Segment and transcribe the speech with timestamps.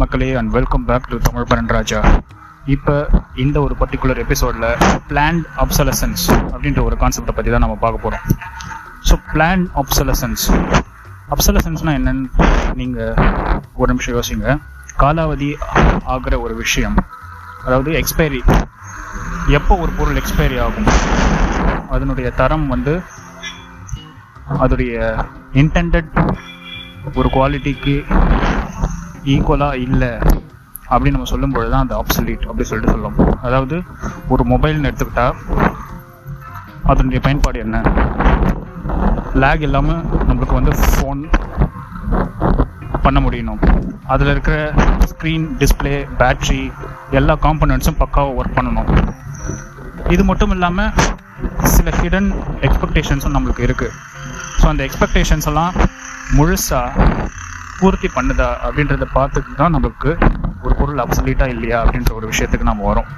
[0.00, 1.98] வணக்கம் மக்களே and welcome back to Tamil Paran Raja.
[2.66, 2.94] இப்போ
[3.36, 4.66] இந்த ஒரு பர்டிகுலர் எபிசோடில்
[5.08, 8.24] பிளான்ட் அப்சலசன்ஸ் அப்படின்ற ஒரு கான்செப்டை பற்றி தான் நம்ம பார்க்க போகிறோம்
[9.08, 10.44] ஸோ பிளான் அப்சலசன்ஸ்
[11.34, 12.28] அப்சலசன்ஸ்னால் என்னன்னு
[12.74, 13.12] நீங்கள்
[13.74, 14.46] ஒரு நிமிஷம் யோசிங்க.
[14.96, 15.50] காலாவதி
[16.14, 16.96] ஆகிற ஒரு விஷயம்
[17.64, 18.42] அதாவது எக்ஸ்பைரி
[19.58, 20.88] எப்போ ஒரு பொருள் எக்ஸ்பைரி ஆகும்?
[21.90, 22.94] அதனுடைய தரம் வந்து
[24.60, 24.94] அதோடைய
[25.62, 26.10] இன்டெண்டட்
[27.14, 27.94] ஒரு குவாலிட்டிக்கு
[29.32, 30.12] ஈக்குவலாக இல்லை
[30.92, 33.18] அப்படின்னு நம்ம சொல்லும்பொழுது தான் அந்த ஆப்சலீட் அப்படி சொல்லிட்டு சொல்லும்.
[33.46, 33.76] அதாவது
[34.32, 35.36] ஒரு மொபைல்னு எடுத்துக்கிட்டால்
[36.90, 37.82] அதனுடைய பயன்பாடு என்ன?
[39.42, 41.20] லேக் இல்லாமல் நம்மளுக்கு வந்து ஃபோன்
[43.04, 43.60] பண்ண முடியணும்.
[44.12, 44.56] அதில் இருக்கிற
[45.10, 46.62] ஸ்க்ரீன் டிஸ்பிளே பேட்ரி
[47.18, 48.90] எல்லா காம்பனண்ட்ஸும் பக்காவாக ஒர்க் பண்ணணும்.
[50.14, 50.92] இது மட்டும் இல்லாமல்
[51.74, 52.30] சில ஹிடன்
[52.66, 53.96] எக்ஸ்பெக்டேஷன்ஸும் நம்மளுக்கு இருக்குது
[54.60, 55.74] ஸோ அந்த எக்ஸ்பெக்டேஷன்ஸ் எல்லாம்
[56.38, 57.06] முழுசாக
[57.80, 60.10] பூர்த்தி பண்ணுதா அப்படின்றத பார்த்துட்டு தான் நம்மளுக்கு
[60.64, 63.08] ஒரு பொருள் அப்சலீட்டா இல்லையா அப்படின்ற ஒரு விஷயத்துக்கு நம்ம வரோம்.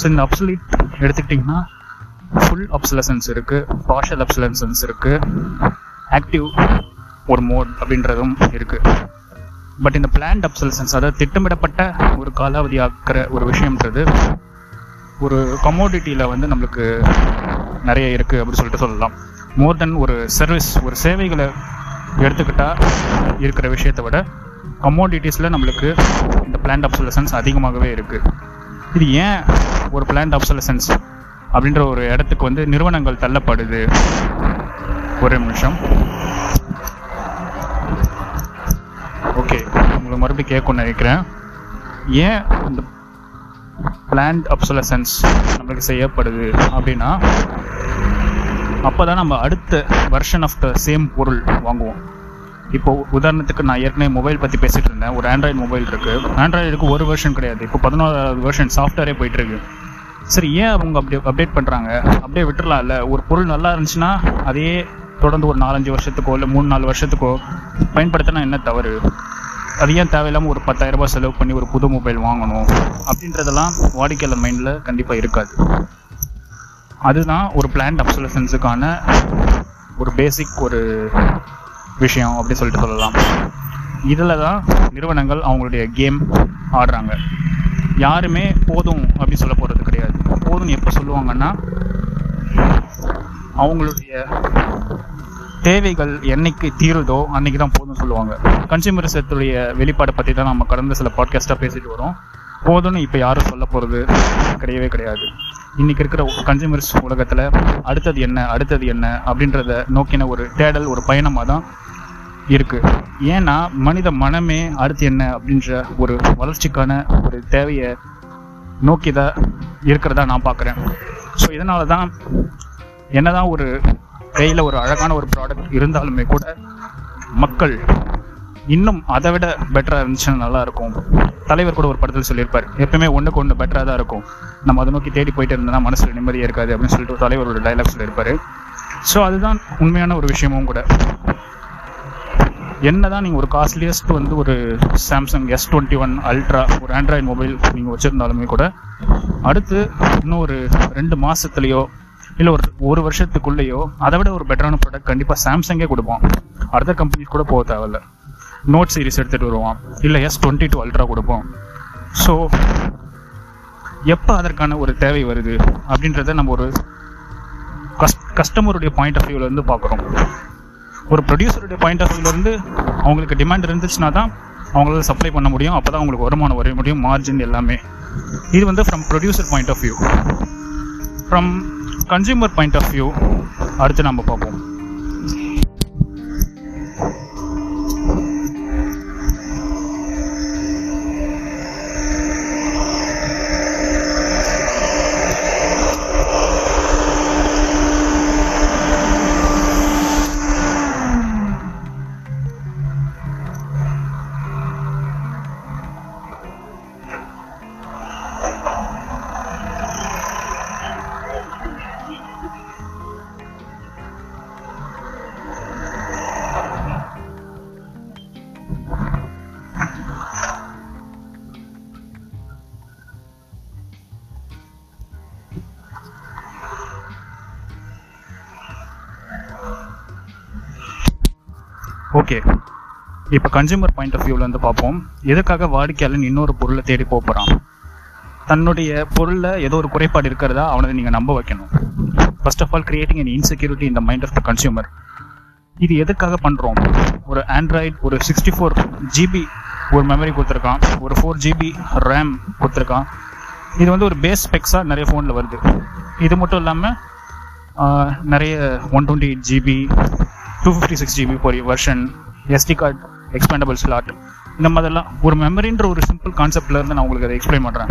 [0.00, 0.66] ஸோ இந்த அப்சலீட்
[1.00, 1.58] எடுத்துக்கிட்டிங்கன்னா
[2.44, 5.18] ஃபுல் அப்சலசன்ஸ் இருக்குது பார்ஷல் அப்சலசன்ஸ் இருக்குது
[6.18, 6.46] ஆக்டிவ்
[7.26, 8.94] ஒரு மோட் அப்படின்றதும் இருக்குது
[9.84, 11.82] பட் இந்த பிளான்ட் அப்சலசன்ஸ் அதாவது திட்டமிடப்பட்ட
[12.20, 14.02] ஒரு காலாவதி ஆக்கிற ஒரு விஷயம்ன்றது
[15.26, 16.84] ஒரு கமோடிட்டியில் வந்து நம்மளுக்கு
[17.88, 19.14] நிறைய இருக்குது அப்படின்னு சொல்லிட்டு சொல்லலாம்.
[19.60, 21.46] மோர் தென் ஒரு சர்வீஸ் ஒரு சேவைகளை
[22.18, 22.80] எடுத்துக்கிட்டால்
[23.38, 24.24] இருக்கிற விஷயத்தை விட
[24.82, 25.88] கமோடிட்டிஸில் நம்மளுக்கு
[26.44, 28.32] இந்த பிளான்ட் அப்சலசன்ஸ் அதிகமாகவே இருக்குது
[28.94, 29.42] இது ஏன்
[29.90, 30.88] ஒரு பிளான்ட் அப்சலசன்ஸ்
[31.52, 33.80] அப்படின்ற ஒரு இடத்துக்கு வந்து நிறுவனங்கள் தள்ளப்படுது?
[35.20, 35.76] ஒரு நிமிஷம்.
[39.40, 39.58] ஓகே
[39.96, 41.22] உங்களை மறுபடியும் கேட்கணும்னு நினைக்கிறேன்.
[42.08, 42.82] ஏன் இந்த
[44.10, 45.12] பிளான்ட் அப்சலசன்ஸ்
[45.56, 46.46] நம்மளுக்கு செய்யப்படுது
[46.76, 47.10] அப்படின்னா
[48.88, 49.84] அப்போ தான் நம்ம அடுத்த
[50.14, 52.00] வெர்ஷன் ஆஃப் த சேம் பொருள் வாங்குவோம்.
[52.76, 55.14] இப்போ உதாரணத்துக்கு நான் ஏற்கனவே மொபைல் பற்றி பேசிட்டு இருந்தேன்.
[55.18, 56.14] ஒரு ஆண்ட்ராய்டு மொபைல் இருக்கு.
[56.42, 57.62] ஆண்ட்ராய்டுக்கு ஒரு வெர்ஷன் கிடையாது.
[57.66, 59.58] இப்போ பதினோராவது வெர்ஷன் சாஃப்ட்வேரே போயிட்டு இருக்கு.
[60.34, 61.90] சரி ஏன் அவங்க அப்படி அப்டேட் பண்ணுறாங்க
[62.24, 62.96] அப்படியே விட்டுறலாம்ல.
[63.12, 64.10] ஒரு பொருள் நல்லா இருந்துச்சுன்னா
[64.50, 64.74] அதையே
[65.22, 67.32] தொடர்ந்து ஒரு நாலஞ்சு வருஷத்துக்கோ இல்லை மூணு நாலு வருஷத்துக்கோ
[67.96, 68.94] பயன்படுத்தினா என்ன தவறு?
[69.82, 72.66] அது ஏன் தேவையில்லாமல் ஒரு பத்தாயிரம் ரூபாய் செலவு பண்ணி ஒரு புது மொபைல் வாங்கணும்?
[73.10, 75.52] அப்படின்றதெல்லாம் வாடிக்கையாளர் மைண்டில் கண்டிப்பாக இருக்காது.
[77.08, 78.92] அதுதான் ஒரு பிளான்ட் அப்சலசன்ஸுக்கான
[80.00, 80.80] ஒரு பேசிக் ஒரு
[82.04, 83.16] விஷயம் அப்படின்னு சொல்லிட்டு சொல்லலாம்.
[84.12, 84.58] இதில் தான்
[84.94, 86.18] நிறுவனங்கள் அவங்களுடைய கேம்
[86.78, 87.12] ஆடுறாங்க.
[88.04, 90.16] யாருமே போதும் அப்படின்னு சொல்ல போகிறது கிடையாது.
[90.48, 91.50] போதும்னு எப்போ சொல்லுவாங்கன்னா
[93.62, 94.12] அவங்களுடைய
[95.66, 98.32] தேவைகள் என்னைக்கு தீருதோ அன்னைக்கு தான் போதும் சொல்லுவாங்க
[98.72, 102.14] கன்சியூமரிசத்துடைய வெளிப்பாடை பற்றி தான் நம்ம கடந்த சில பாட்காஸ்ட்டாக பேசிட்டு வரோம்.
[102.68, 104.00] போதும்னு இப்போ யாரும் சொல்ல போகிறது
[104.62, 105.26] கிடையவே கிடையாது.
[105.72, 107.42] இன்னைக்கு இருக்கிற கன்சியூமர்ஸ் உலகத்தில்
[107.82, 111.64] அடுத்தது என்ன அடுத்தது என்ன அப்படின்றத நோக்கின ஒரு தேடல் ஒரு பயணமாக தான்
[112.48, 112.90] இருக்குது
[113.26, 116.92] ஏன்னா மனித மனமே அடுத்து என்ன அப்படின்ற ஒரு வளர்ச்சிக்கான
[117.22, 117.90] ஒரு தேவையை
[118.80, 119.34] நோக்கி தான்
[119.82, 120.78] இருக்கிறதா நான் பார்க்குறேன்.
[121.36, 122.06] ஸோ இதனால தான்
[123.10, 123.66] என்னதான் ஒரு
[124.34, 126.44] கையில் ஒரு அழகான ஒரு ப்ராடக்ட் இருந்தாலுமே கூட
[127.36, 127.74] மக்கள்
[128.74, 130.92] இன்னும் அதை விட பெட்டராக இருந்துச்சுன்னா நல்லா இருக்கும்.
[131.50, 132.66] தலைவர் கூட ஒரு படத்தில் சொல்லியிருப்பார்.
[132.84, 134.24] எப்பவுமே ஒன்றுக்கு ஒன்று பெட்டராக தான் இருக்கும்.
[134.66, 137.92] நம்ம அதை நோக்கி தேடி போயிட்டு இருந்தோம்னா மனசில் நிம்மதியாக இருக்காது அப்படின்னு சொல்லிட்டு ஒரு தலைவர் ஒரு டைலாக்
[137.94, 138.34] சொல்லியிருப்பாரு.
[139.10, 140.82] ஸோ அதுதான் உண்மையான ஒரு விஷயமும் கூட.
[142.90, 144.54] என்னதான் நீங்கள் ஒரு காஸ்ட்லியஸ்ட் வந்து ஒரு
[145.08, 148.64] Samsung S twenty one ultra ஒரு ஆண்ட்ராய்டு மொபைல் நீங்கள் வச்சுருந்தாலுமே கூட
[149.50, 149.78] அடுத்து
[150.22, 150.56] இன்னும் ஒரு
[150.98, 151.82] ரெண்டு மாதத்துலேயோ
[152.40, 156.22] இல்லை ஒரு ஒரு வருஷத்துக்குள்ளேயோ அதை விட ஒரு பெட்டரான ப்ராடக்ட் கண்டிப்பாக சாம்சங்கே கொடுப்போம்
[156.74, 158.00] அடுத்த கம்பெனிஸ் கூட போக தேவையில்ல.
[158.74, 159.78] நோட் சீரிஸ் எடுத்துகிட்டு வருவோம்.
[160.06, 161.44] இல்லை எஸ் டுவெண்ட்டி டூ அல்ட்ரா கொடுப்போம்.
[162.24, 162.34] ஸோ
[164.14, 165.54] எப்போ அதற்கான ஒரு தேவை வருது
[165.92, 166.66] அப்படின்றத நம்ம ஒரு
[168.00, 170.02] கஸ் கஸ்டமருடைய பாயிண்ட் ஆஃப் வியூவிலேருந்து பார்க்குறோம்.
[171.12, 172.52] ஒரு ப்ரொடியூசருடைய பாயிண்ட் ஆஃப் வியூலேருந்து
[173.04, 174.30] அவங்களுக்கு டிமாண்ட் இருந்துச்சுன்னா தான்
[174.74, 175.76] அவங்களால சப்ளை பண்ண முடியும்.
[175.78, 177.76] அப்போ தான் அவங்களுக்கு வருமானம் வர முடியும் மார்ஜின் எல்லாமே.
[178.56, 179.96] இது வந்து from producer point of view
[181.28, 181.50] from
[182.12, 183.08] consumer point of view
[183.82, 184.58] அடுத்து நம்ம பார்ப்போம்.
[232.20, 232.38] ஓகே
[233.36, 234.96] இப்போ கன்சியூமர் பாயிண்ட் ஆஃப் வியூவில் வந்து பார்ப்போம்.
[235.32, 237.52] எதுக்காக வாடிக்கையாளன் இன்னொரு பொருளை தேடி போகிறான்
[238.48, 240.64] தன்னுடைய பொருளில் ஏதோ ஒரு குறைபாடு இருக்கிறதா?
[240.72, 241.70] அவனை நீங்கள் நம்ப வைக்கணும்.
[242.42, 244.88] First of all creating and insecurity இந்த மைண்ட் ஆஃப் த கன்சியூமர்
[245.84, 246.80] இது எதுக்காக பண்ணுறோம்
[247.30, 248.76] ஒரு ஆண்ட்ராய்டு ஒரு சிக்ஸ்டி ஃபோர்
[249.16, 249.44] ஜிபி
[249.94, 250.82] ஒரு மெமரி கொடுத்துருக்கான்.
[251.04, 251.70] ஒரு ஃபோர் ஜிபி
[252.08, 253.06] ரேம் கொடுத்துருக்கான்.
[253.80, 255.58] இது வந்து ஒரு பேஸ் ஸ்பெக்ஸாக நிறைய ஃபோனில் வருது.
[256.26, 256.94] இது மட்டும் இல்லாமல்
[258.34, 258.54] நிறைய
[258.96, 259.78] one twenty eight GB
[260.62, 262.02] two fifty six GB ஒரு version
[262.56, 262.98] SD card
[263.32, 264.10] expandable slot
[264.56, 267.90] இந்த மாதிரிலாம் ஒரு மெமரின்ற ஒரு சிம்பிள் கான்செப்ட்ல இருந்து நான் உங்களுக்கு அதை எக்ஸ்பிளைன் பண்ணுறேன்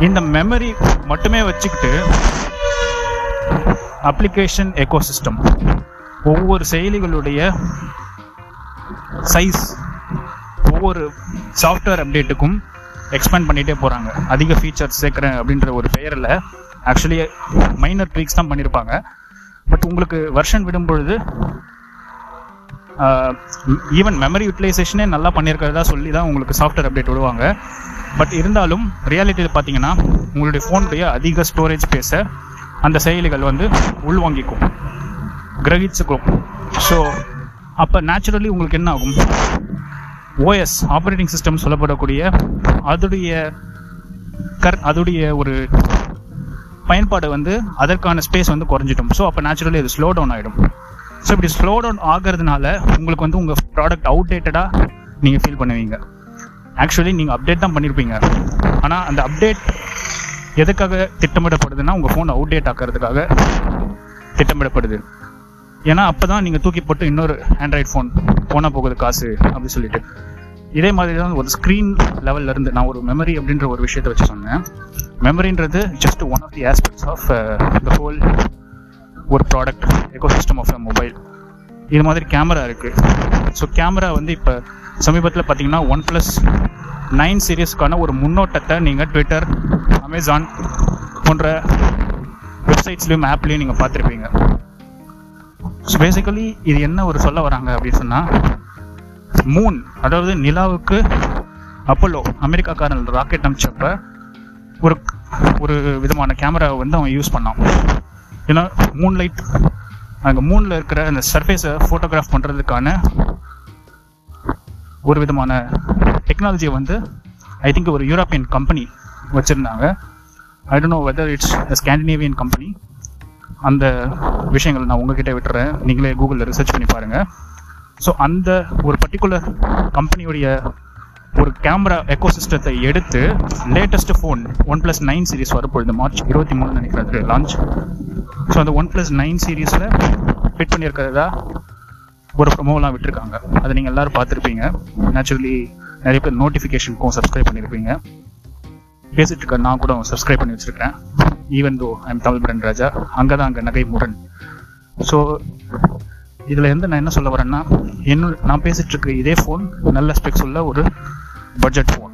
[0.00, 0.70] இந்த மெமரி
[1.06, 1.90] மட்டுமே வச்சுக்கிட்டு
[4.10, 5.38] அப்ளிகேஷன் எக்கோசிஸ்டம்
[6.32, 7.40] ஒவ்வொரு செயலிகளுடைய
[9.32, 9.62] சைஸ்
[10.70, 11.02] ஒவ்வொரு
[11.62, 12.56] சாஃப்ட்வேர் அப்டேட்டுக்கும்
[13.12, 16.30] எக்ஸ்பேண்ட் பண்ணிகிட்டே போகிறாங்க அதிக ஃபீச்சர்ஸ் சேர்க்குறேன் அப்படின்ற ஒரு பெயரில்
[16.86, 17.18] ஆக்சுவலி
[17.78, 18.94] மைனர் ட்ரீக்ஸ் தான் பண்ணியிருப்பாங்க
[19.70, 21.14] பட் உங்களுக்கு வெர்ஷன் விடும் பொழுது
[23.98, 27.44] ஈவன் மெமரி யூட்டிலைசேஷனே நல்லா பண்ணியிருக்கிறதா சொல்லி தான் உங்களுக்கு சாஃப்ட்வேர் அப்டேட் விடுவாங்க.
[28.18, 29.92] பட் இருந்தாலும் ரியாலிட்டியில் பார்த்தீங்கன்னா
[30.34, 32.20] உங்களுடைய ஃபோனுடைய அதிக ஸ்டோரேஜ் பேச
[32.86, 33.64] அந்த செயலிகள் வந்து
[34.10, 34.64] உள்வாங்கிக்கும்
[35.66, 36.24] கிரகிச்சுக்கும்.
[36.88, 36.98] ஸோ
[37.82, 39.16] அப்போ நேச்சுரலி உங்களுக்கு என்ன ஆகும்?
[40.48, 42.30] ஓஎஸ் ஆப்ரேட்டிங் சிஸ்டம் சொல்லப்படக்கூடிய
[42.92, 43.32] அதோடைய
[44.64, 45.54] கர் அதோடைய ஒரு
[46.88, 47.52] பயன்பாடு வந்து
[47.82, 49.10] அதற்கான ஸ்பேஸ் வந்து குறைஞ்சிடும்.
[49.18, 50.56] ஸோ அப்போ நேச்சுரலி அது ஸ்லோ டவுன் ஆகிடும்
[51.26, 52.64] ஸோ இப்படி ஸ்லோ டவுன் ஆகிறதுனால
[52.98, 54.88] உங்களுக்கு வந்து உங்கள் ப்ராடக்ட் அவுடேட்டடாக
[55.24, 55.98] நீங்கள் ஃபீல் பண்ணுவீங்க.
[56.82, 58.14] ஆக்சுவலி நீங்கள் அப்டேட் தான் பண்ணியிருப்பீங்க
[58.84, 59.62] ஆனால் அந்த அப்டேட்
[60.62, 63.26] எதுக்காக திட்டமிடப்படுதுன்னா உங்கள் ஃபோன் அவுடேட் ஆக்கிறதுக்காக
[64.38, 64.98] திட்டமிடப்படுது.
[65.90, 67.34] ஏன்னா அப்போ தான் நீங்கள் தூக்கி போட்டு இன்னொரு
[67.64, 68.08] ஆண்ட்ராய்ட் ஃபோன்
[68.52, 70.00] போனால் போகுது காசு அப்படின்னு சொல்லிட்டு.
[70.78, 71.90] இதே மாதிரி தான் ஒரு ஸ்க்ரீன்
[72.28, 74.62] லெவல்ல இருந்து நான் ஒரு மெமரி அப்படின்ற ஒரு விஷயத்தை வச்சு சொன்னேன்.
[75.22, 77.26] மெமரின்றது just one of the aspects of
[77.84, 78.18] the whole
[79.28, 81.14] ஒரு product ecosystem of a mobile
[81.88, 82.94] இது மாதிரி கேமரா இருக்குது
[83.52, 84.62] ஸோ கேமரா வந்து இப்போ
[84.98, 86.32] சமீபத்தில் பார்த்தீங்கன்னா ஒன் ப்ளஸ்
[87.12, 89.46] நைன் சீரீஸ்க்கான ஒரு முன்னோட்டத்தை நீங்கள் ட்விட்டர்
[90.02, 90.46] அமேசான்
[91.24, 91.62] போன்ற
[92.66, 94.26] வெப்சைட்ஸ்லையும் ஆப்லேயும் நீங்கள் பார்த்துருப்பீங்க.
[95.86, 98.28] ஸோ பேசிக்கலி இது என்ன ஒரு சொல்ல வராங்க அப்படின்னு சொன்னால்
[99.46, 100.98] மூன் அதாவது நிலாவுக்கு
[101.86, 103.88] அப்போலோ அமெரிக்காக்காரன் ராக்கெட் அமிச்சப்ப
[104.84, 104.94] ஒரு
[105.64, 107.60] ஒரு விதமான கேமராவை வந்து அவன் யூஸ் பண்ணான்.
[108.50, 108.62] ஏன்னா
[109.00, 109.40] மூன் லைட்
[110.28, 112.96] அங்கே மூணில் இருக்கிற அந்த சர்ஃபேஸை ஃபோட்டோகிராஃப் பண்ணுறதுக்கான
[115.10, 115.52] ஒரு விதமான
[116.28, 116.94] டெக்னாலஜியை வந்து
[117.68, 118.84] ஐ திங்க் ஒரு யூரோப்பியன் கம்பெனி
[119.36, 119.84] வச்சுருந்தாங்க.
[120.72, 122.68] I don't know whether it's Scandinavian company
[123.68, 123.84] அந்த
[124.56, 125.72] விஷயங்கள் நான் உங்ககிட்ட விட்டுறேன்.
[125.88, 127.26] நீங்களே கூகுளில் ரிசர்ச் பண்ணி பாருங்கள்
[128.04, 128.50] ஸோ அந்த
[128.88, 129.46] ஒரு பர்டிகுலர்
[129.98, 130.46] கம்பெனியுடைய
[131.40, 133.20] ஒரு கேமரா எக்கோசிஸ்டத்தை எடுத்து
[133.76, 134.42] latest phone
[134.84, 137.54] OnePlus nine series வரப்பொழுது March இருபத்தி மூணு நினைக்கிறது லான்ச்
[138.52, 139.86] ஸோ அந்த ஒன் ப்ளஸ் நைன் சீரீஸில்
[140.56, 141.26] ஃபிட் பண்ணியிருக்கிறதா?
[142.34, 143.36] ஒரு ப்ரொமோலாம் விட்டுருக்காங்க.
[143.62, 144.62] அதை நீங்கள் எல்லோரும் பார்த்துருப்பீங்க.
[145.16, 145.54] நேச்சுரலி
[146.04, 147.90] நிறைய பேர் நோட்டிஃபிகேஷனுக்கும் சப்ஸ்கிரைப் பண்ணியிருப்பீங்க
[149.16, 150.94] பேசிட்டு இருக்க நான் கூட சப்ஸ்கிரைப் பண்ணி வச்சுருக்கேன்
[151.58, 152.88] ஈவன் தோ ஐம் தமிழ் பிரன் ராஜா
[153.20, 154.16] அங்கே தான் அங்கே நகை முரண்.
[155.10, 155.18] ஸோ
[156.52, 157.60] இதில் இருந்து நான் என்ன சொல்ல வரேன்னா
[158.12, 159.62] என்ன நான் பேசிட்டு இருக்க இதே ஃபோன்
[159.98, 160.82] நல்ல ஸ்பெக்ஸ் உள்ள ஒரு
[161.62, 162.12] பட்ஜெட் ஃபோன்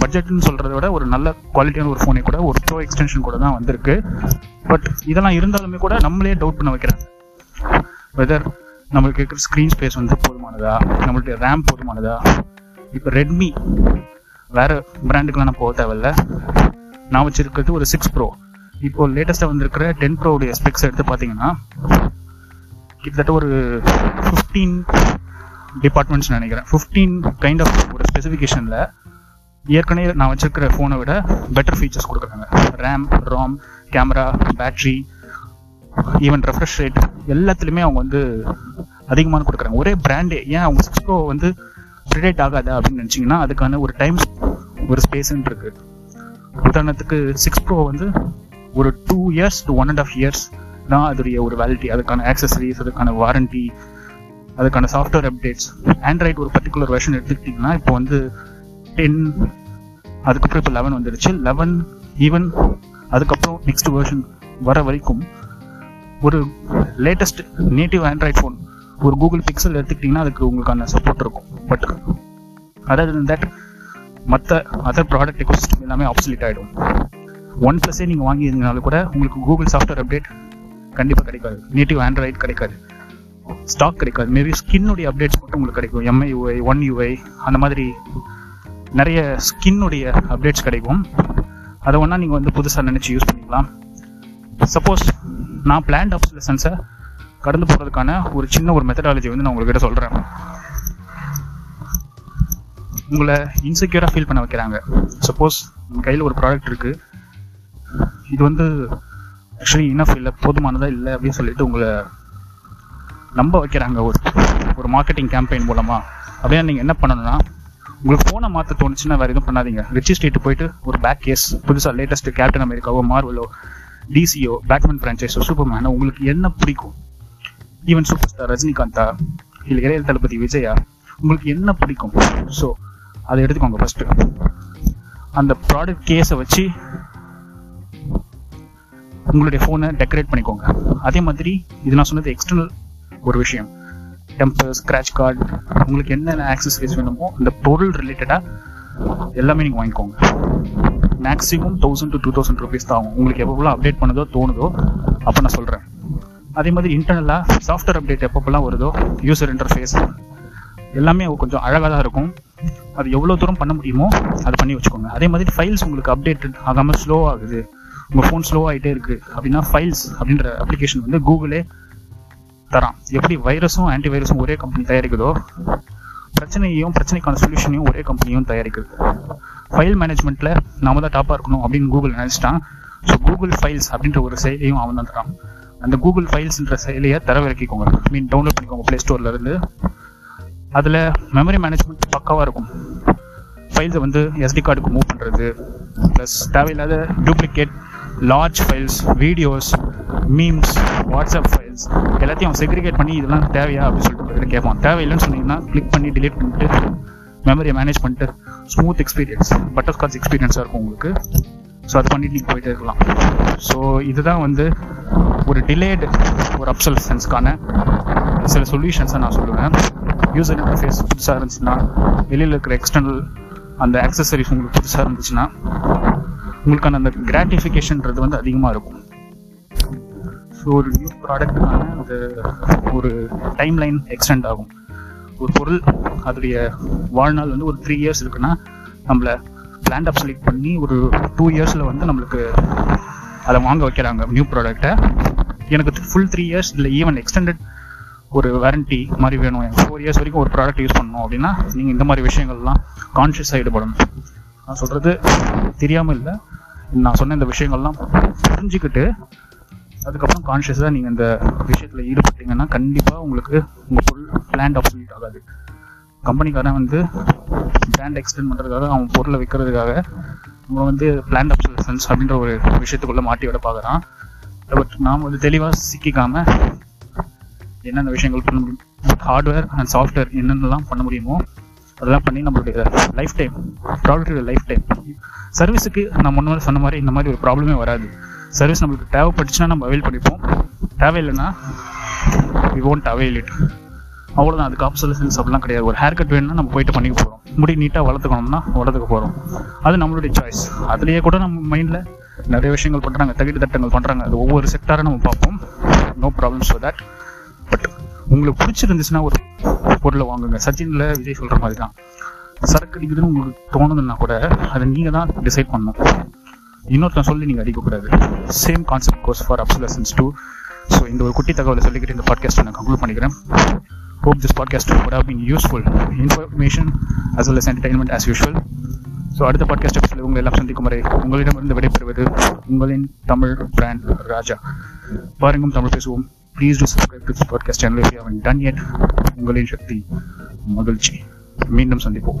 [0.00, 3.94] பட்ஜெட்னு சொல்கிறத விட ஒரு நல்ல குவாலிட்டியான ஒரு ஃபோனே கூட ஒரு ப்ரோ எக்ஸ்டென்ஷன் கூட தான் வந்திருக்கு.
[4.70, 7.02] பட் இதெல்லாம் இருந்தாலுமே கூட நம்மளே டவுட் பண்ண வைக்கிறாங்க.
[8.18, 8.44] வெதர்
[8.94, 10.74] நம்மளுக்கு இருக்கிற ஸ்க்ரீன் ஸ்பேஸ் வந்து போதுமானதா?
[11.06, 12.16] நம்மளுடைய ரேம் போதுமானதா?
[12.96, 13.48] இப்போ ரெட்மி
[14.50, 14.76] வேறு
[15.08, 16.10] பிராண்டுக்கெலாம் நான் போக தேவையில்ல.
[17.12, 18.28] நான் வச்சுருக்கிறது ஒரு சிக்ஸ் ப்ரோ
[18.88, 21.48] இப்போ லேட்டஸ்ட்டாக வந்திருக்கிற டென் ப்ரோவுடைய ஸ்பெக்ஸ் எடுத்து பார்த்தீங்கன்னா
[23.02, 23.50] கிட்டத்தட்ட ஒரு
[24.26, 24.76] ஃபிஃப்டீன்
[25.84, 26.66] டிபார்ட்மெண்ட்ஸ் நினைக்கிறேன்.
[26.72, 27.14] ஃபிஃப்டீன்
[27.44, 28.80] கைண்ட் ஆஃப் ஒரு ஸ்பெசிஃபிகேஷனில்
[29.64, 31.12] ஏற்கனவே நான் வச்சுருக்கிற ஃபோனை விட
[31.56, 32.46] பெட்டர் ஃபீச்சர்ஸ் கொடுக்குறாங்க.
[32.84, 33.54] RAM RAM
[33.94, 34.24] camera
[34.60, 34.96] battery
[36.26, 36.98] even refresh rate
[37.34, 38.20] எல்லாத்துலேயுமே அவங்க வந்து
[39.12, 39.78] அதிகமான கொடுக்குறாங்க.
[39.82, 41.48] ஒரே பிராண்டே ஏன் அவங்க சிக்ஸ் ப்ரோ வந்து
[42.12, 44.18] ப்ரிடேட் ஆகாதா அப்படின்னு நினச்சிங்கன்னா அதுக்கான ஒரு டைம்
[44.90, 45.72] ஒரு ஸ்பேஸ்ன்னு இருக்கு.
[46.68, 48.08] உதாரணத்துக்கு சிக்ஸ் ப்ரோ வந்து
[48.80, 50.44] ஒரு two years to one and half years
[50.92, 53.64] தான் அதோடைய ஒரு வேலிட்டி அதுக்கான ஆக்சசரிஸ் அதுக்கான வாரண்ட்டி
[54.58, 55.68] அதுக்கான சாஃப்ட்வேர் அப்டேட்ஸ்
[56.10, 58.18] ஆண்ட்ராய்டு ஒரு பர்டிகுலர் வெர்ஷன் எடுத்துக்கிட்டிங்கன்னா இப்போ வந்து
[58.98, 59.20] டென்
[60.28, 61.74] அதுக்கப்புறம் இப்போ லெவன் வந்துடுச்சு லெவன்
[62.26, 62.46] ஈவன்
[63.14, 64.22] அதுக்கப்புறம் நெக்ஸ்ட் வெர்ஷன்
[64.68, 65.22] வர வரைக்கும்
[66.26, 66.38] ஒரு
[67.06, 67.40] லேட்டஸ்ட்
[67.78, 68.56] நேட்டிவ் ஆண்ட்ராய்ட் ஃபோன்
[69.06, 71.48] ஒரு கூகுள் பிக்சல் எடுத்துக்கிட்டிங்கன்னா அதுக்கு உங்களுக்கான சப்போர்ட் இருக்கும்.
[71.70, 71.84] பட்
[72.92, 73.46] அதர் தட்
[74.32, 74.58] மற்ற
[74.90, 76.70] அதர் ப்ராடக்ட் எக்கோசிஸ்டம் எல்லாமே ஆப்சலிட் ஆகிடும்
[77.68, 80.28] ஒன் ப்ளஸ்ஸே நீங்கள் வாங்கியிருந்தனாலும் கூட உங்களுக்கு கூகுள் சாஃப்ட்வேர் அப்டேட்
[80.98, 81.58] கண்டிப்பாக கிடைக்காது.
[81.78, 82.74] நேட்டிவ் ஆண்ட்ராய்டு கிடைக்காது.
[83.72, 84.30] ஸ்டாக் கிடைக்காது.
[84.36, 86.04] மேபி ஸ்கின்னுடைய அப்டேட்ஸ் மட்டும் உங்களுக்கு கிடைக்கும்.
[86.10, 87.10] எம்ஐ யூஐ ஒன் யூஐ
[87.48, 87.86] அந்த மாதிரி
[89.00, 91.00] நிறைய ஸ்கின்னுடைய அப்டேட்ஸ் கிடைக்கும்.
[91.86, 93.68] அதை ஒன்றா நீங்கள் வந்து புதுசாக நினச்சி யூஸ் பண்ணிக்கலாம்.
[94.74, 95.04] சப்போஸ்
[95.70, 96.72] நான் பிளான்ட் ஆப்சலசன்ஸை
[97.46, 100.14] கடந்து போகிறதுக்கான ஒரு சின்ன ஒரு மெத்தடாலஜி வந்து நான் உங்கள்கிட்ட சொல்கிறேன்
[103.12, 103.36] உங்களை
[103.68, 104.76] இன்செக்யூராக ஃபீல் பண்ண வைக்கிறாங்க.
[105.26, 105.58] சப்போஸ்
[105.88, 107.00] உங்கள் கையில் ஒரு ப்ராடக்ட் இருக்குது
[108.34, 108.66] இது வந்து
[109.60, 111.90] ஆக்சுவலி இனஃப் இல்லை போதுமானதா இல்லை அப்படின்னு சொல்லிட்டு உங்களை
[113.40, 114.18] நம்ப வைக்கிறாங்க ஒரு
[114.80, 116.02] ஒரு மார்க்கெட்டிங் கேம்பெயின் மூலமாக
[116.42, 117.36] அப்படின்னா நீங்கள் என்ன பண்ணணும்னா
[118.00, 119.82] உங்களுக்கு ஃபோனை மாற்ற தோணுச்சுன்னா வேறு எதுவும் பண்ணாதீங்க.
[119.96, 123.44] ரிச்சி போயிட்டு ஒரு பேக் கேஸ் புதுசாக லேட்டஸ்ட் கேப்டன் அமெரிக்காவோ மார்வலோ
[124.14, 126.94] டிசியோ பேட்மேன் ஃப்ரான்ச்சைஸோ சூப்பர்மேனோ உங்களுக்கு என்ன பிடிக்கும்?
[127.90, 129.06] ஈவன் சூப்பர் ஸ்டார் ரஜினிகாந்தா
[129.68, 130.72] இல்லை இளைய தளபதி விஜயா
[131.20, 132.14] உங்களுக்கு என்ன பிடிக்கும்?
[132.58, 132.68] ஸோ
[133.30, 134.04] அதை எடுத்துக்கோங்க ஃபர்ஸ்ட்
[135.40, 136.64] அந்த ப்ராடக்ட் கேஸை வச்சு
[139.32, 140.64] உங்களுடைய ஃபோனை டெக்கரேட் பண்ணிக்கோங்க.
[141.08, 141.52] அதே மாதிரி
[141.86, 142.70] இது நான் சொன்னது எக்ஸ்டர்னல்
[143.28, 143.68] ஒரு விஷயம்.
[144.38, 145.40] டெம்பர் ஸ்க்ராட்ச் கார்டு
[145.86, 148.42] உங்களுக்கு என்னென்ன ஆக்சசரிஸ் வேணுமோ அந்த பொருள் ரிலேட்டடாக
[149.40, 150.14] எல்லாமே நீங்கள் வாங்கிக்கோங்க.
[151.26, 153.14] Maximum thousand to two thousand rupees தான் ஆகும்.
[153.18, 154.66] உங்களுக்கு எப்போ அப்டேட் பண்ணதோ தோணுதோ
[155.26, 155.84] அப்போ நான் சொல்கிறேன்
[156.60, 158.88] அதே மாதிரி இன்டர்னலாக சாஃப்ட்வேர் அப்டேட் எப்பப்போலாம் வருதோ
[159.28, 159.94] யூசர் இன்டர்ஃபேஸ்
[161.00, 162.28] எல்லாமே கொஞ்சம் அழகாக தான் இருக்கும்.
[162.98, 164.06] அது எவ்வளோ தூரம் பண்ண முடியுமோ
[164.46, 165.08] அதை பண்ணி வச்சுக்கோங்க.
[165.16, 167.60] அதே மாதிரி ஃபைல்ஸ் உங்களுக்கு அப்டேட்டட் ஆகாமல் ஸ்லோ ஆகுது.
[168.10, 171.60] உங்கள் ஃபோன் ஸ்லோ ஆகிட்டே இருக்குது அப்படின்னா ஃபைல்ஸ் அப்படின்ற அப்ளிகேஷன் வந்து கூகுளே
[172.74, 172.96] தரான்.
[173.18, 175.30] எப்படி வைரஸும் ஆன்டி வைரஸும் ஒரே கம்பெனி தயாரிக்குதோ
[176.38, 178.88] பிரச்சனையும் பிரச்சனைக்கான சொல்யூஷனையும் ஒரே கம்பெனியும் தயாரிக்குது.
[179.74, 180.52] ஃபைல் மேனேஜ்மெண்ட்டில்
[180.86, 182.58] நாம தான் டாப்பாக இருக்கணும் அப்படின்னு கூகுள் நினச்சிட்டான்.
[183.08, 185.30] ஸோ கூகுள் ஃபைல்ஸ் அப்படின்ற ஒரு செயலியும் அவன் தான் தரான்.
[185.84, 187.86] அந்த கூகுள் ஃபைல்ஸ்ன்ற செயலியை தரவிறக்கிக்கோங்க.
[188.12, 189.54] மீன் டவுன்லோட் பண்ணிக்கோங்க ப்ளே ஸ்டோர்லேருந்து
[190.80, 191.00] அதில்
[191.38, 192.68] மெமரி மேனேஜ்மெண்ட் பக்காவாக இருக்கும்.
[193.74, 195.46] ஃபைல்ஸை வந்து எஸ்டி கார்டுக்கு மூவ் பண்ணுறது
[196.14, 196.96] ப்ளஸ் தேவையில்லாத
[197.28, 197.74] duplicate
[198.32, 199.70] large files videos
[200.40, 200.74] memes
[201.12, 201.63] WhatsApp files
[202.24, 204.80] எல்லாத்தையும் செக்ரிகேட் பண்ணி இதெல்லாம் தேவையா அப்படின்னு சொல்லிட்டு உங்ககிட்ட கேட்பான்.
[204.86, 206.68] தேவையில்லைன்னு சொன்னீங்கன்னா கிளிக் பண்ணி டிலீட் பண்ணிட்டு
[207.48, 208.26] மெமரியை மேனேஜ் பண்ணிட்டு
[208.74, 211.10] ஸ்மூத் எக்ஸ்பீரியன்ஸ் பட்டர்ஸ்காட்ச் எக்ஸ்பீரியன்ஸாக இருக்கும் உங்களுக்கு.
[211.90, 213.00] ஸோ அது பண்ணிட்டு நீங்கள் போயிட்டே இருக்கலாம்.
[213.68, 213.78] ஸோ
[214.10, 214.64] இதுதான் வந்து
[215.50, 216.06] ஒரு டிலேடு
[216.60, 217.56] ஒரு அப்சல்சன்ஸ்க்கான
[218.52, 219.74] சில சொல்யூஷன்ஸை நான் சொல்லுவேன்.
[220.38, 221.74] யூசர் இன்டர்ஃபேஸ் புதுசாக இருந்துச்சுன்னா
[222.30, 223.20] வெளியில் இருக்கிற எக்ஸ்டர்னல்
[223.84, 225.44] அந்த ஆக்சசரிஸ் உங்களுக்கு புதுசாக இருந்துச்சுன்னா
[226.64, 229.00] உங்களுக்கான அந்த கிராட்டிஃபிகேஷன்ன்றது வந்து அதிகமாக இருக்கும்.
[230.64, 232.14] ஸோ ஒரு நியூ ப்ராடக்ட்டுக்கான அந்த
[232.96, 233.10] ஒரு
[233.58, 234.70] டைம் லைன் எக்ஸ்டெண்ட் ஆகும்.
[235.42, 235.80] ஒரு பொருள்
[236.28, 236.56] அதோடைய
[237.18, 238.50] வாழ்நாள் வந்து ஒரு த்ரீ இயர்ஸ் இருக்குன்னா
[239.08, 239.34] நம்மளை
[239.86, 240.96] பிளான் அப் செலக்ட் பண்ணி ஒரு
[241.38, 242.40] டூ இயர்ஸில் வந்து நம்மளுக்கு
[243.48, 244.92] அதை வாங்க வைக்கிறாங்க நியூ ப்ராடக்ட்டை
[245.74, 247.60] எனக்கு ஃபுல் த்ரீ இயர்ஸ் இல்லை ஈவன் எக்ஸ்டெண்டட்
[248.38, 249.64] ஒரு வாரண்டி மாதிரி வேணும்.
[249.66, 252.80] எனக்கு ஃபோர் இயர்ஸ் வரைக்கும் ஒரு ப்ராடக்ட் யூஸ் பண்ணணும் அப்படின்னா நீங்கள் இந்த மாதிரி விஷயங்கள்லாம்
[253.18, 254.00] கான்ஷியஸாக ஈடுபடணும்
[254.66, 255.12] நான் சொல்கிறது
[255.82, 256.34] தெரியாமல் இல்லை.
[257.04, 257.98] நான் சொன்ன இந்த விஷயங்கள்லாம்
[258.48, 259.04] புரிஞ்சுக்கிட்டு
[260.06, 261.26] அதுக்கப்புறம் கான்ஷியஸாக நீங்கள் இந்த
[261.70, 263.56] விஷயத்தில் ஈடுபட்டீங்கன்னா கண்டிப்பாக உங்களுக்கு
[263.88, 265.38] உங்கள் பொருள் பிளான் அப்சல்யூட் ஆகாது.
[266.22, 266.98] கம்பெனிக்காரன் வந்து
[267.94, 269.92] பிராண்ட் எக்ஸ்டெண்ட் பண்ணுறதுக்காக அவன் பொருளை விற்கிறதுக்காக
[270.66, 274.00] நம்ம வந்து பிளான் அப்சல்யூஷன்ஸ் அப்படின்ற ஒரு விஷயத்துக்குள்ளே மாட்டி விட பார்க்குறான்
[274.70, 276.46] பட் நாம் வந்து தெளிவாக சிக்கிக்காமல்
[277.82, 278.82] என்னென்ன விஷயங்கள் பண்ண முடியும்?
[279.28, 281.36] ஹார்ட்வேர் அண்ட் சாஃப்ட்வேர் என்னென்னலாம் பண்ண முடியுமோ
[282.00, 282.84] அதெல்லாம் பண்ணி நம்மளுடைய
[283.18, 283.54] லைஃப் டைம்
[284.04, 284.84] ப்ராடக்டோட லைஃப் டைம்
[285.58, 288.06] சர்வீஸுக்கு நான் முன்னாடி சொன்ன மாதிரி இந்த மாதிரி ஒரு ப்ராப்ளமே வராது.
[288.58, 290.40] சர்வீஸ் நம்மளுக்கு தேவைப்பட்டுச்சுன்னா நம்ம அவைல் பண்ணிப்போம்.
[291.02, 291.46] தேவையில்லைன்னா
[292.74, 293.52] வி ஒன்ட் அவைல் இட்
[294.38, 295.84] அவ்வளோதான் அதுக்கு ஆப்சலசன்ஸ் அப்படிலாம் கிடையாது.
[295.90, 299.34] ஒரு ஹேர் கட் வேணும்னா நம்ம போயிட்டு பண்ணிக்க போகிறோம் முடி நீட்டாக வளர்த்துக்கணும்னா வளர்த்துக்க போகிறோம்
[299.86, 302.00] அது நம்மளுடைய சாய்ஸ் அதுலேயே கூட நம்ம மைண்டில்
[302.54, 305.58] நிறைய விஷயங்கள் பண்ணுறாங்க தகுதி தட்டங்கள் பண்ணுறாங்க அது ஒவ்வொரு செக்டாரை நம்ம பார்ப்போம்.
[306.22, 307.02] No problems for that
[307.70, 307.86] but
[308.32, 309.38] உங்களுக்கு பிடிச்சிருந்துச்சுன்னா ஒரு
[310.04, 310.58] பொருளை வாங்குங்க.
[310.66, 311.94] சச்சினில் விஜய் சொல்கிற மாதிரி தான்
[312.72, 314.34] சரக்கு அடிக்குதுன்னு உங்களுக்கு தோணுதுன்னா கூட
[314.74, 315.98] அதை நீங்கள் தான் டிசைட் பண்ணணும்.
[316.88, 318.06] இன்னொருத்தன் சொல்லி நீங்கள் அடிக்கக்கூடாது.
[318.64, 320.32] Same concept goes for obsolescence too
[320.88, 323.34] so இந்த ஒரு குட்டி தகவலை சொல்லிக்கிட்டு இந்த பாட்காஸ்ட் நான் கன்க்ளூட் பண்ணிக்கிறேன்.
[324.20, 325.82] Hope this podcast would have been useful
[326.24, 326.86] information
[327.36, 328.54] as well as entertainment as usual.
[329.38, 332.24] So அடுத்த பாட்காஸ்ட் எபிசோட் உங்கள் எல்லாம் சந்திக்கும் வரை உங்களிடமிருந்து விடைபெறுவது
[332.66, 334.56] உங்களின் தமிழ் பிராண்ட் ராஜா.
[335.38, 336.24] பாருங்கும் தமிழ் பேசுவோம்.
[336.58, 338.80] Please do subscribe to podcast channel if done it
[339.36, 340.06] உங்களின் சக்தி
[340.78, 341.22] மகிழ்ச்சி.
[341.68, 342.40] மீண்டும் சந்திப்போம்.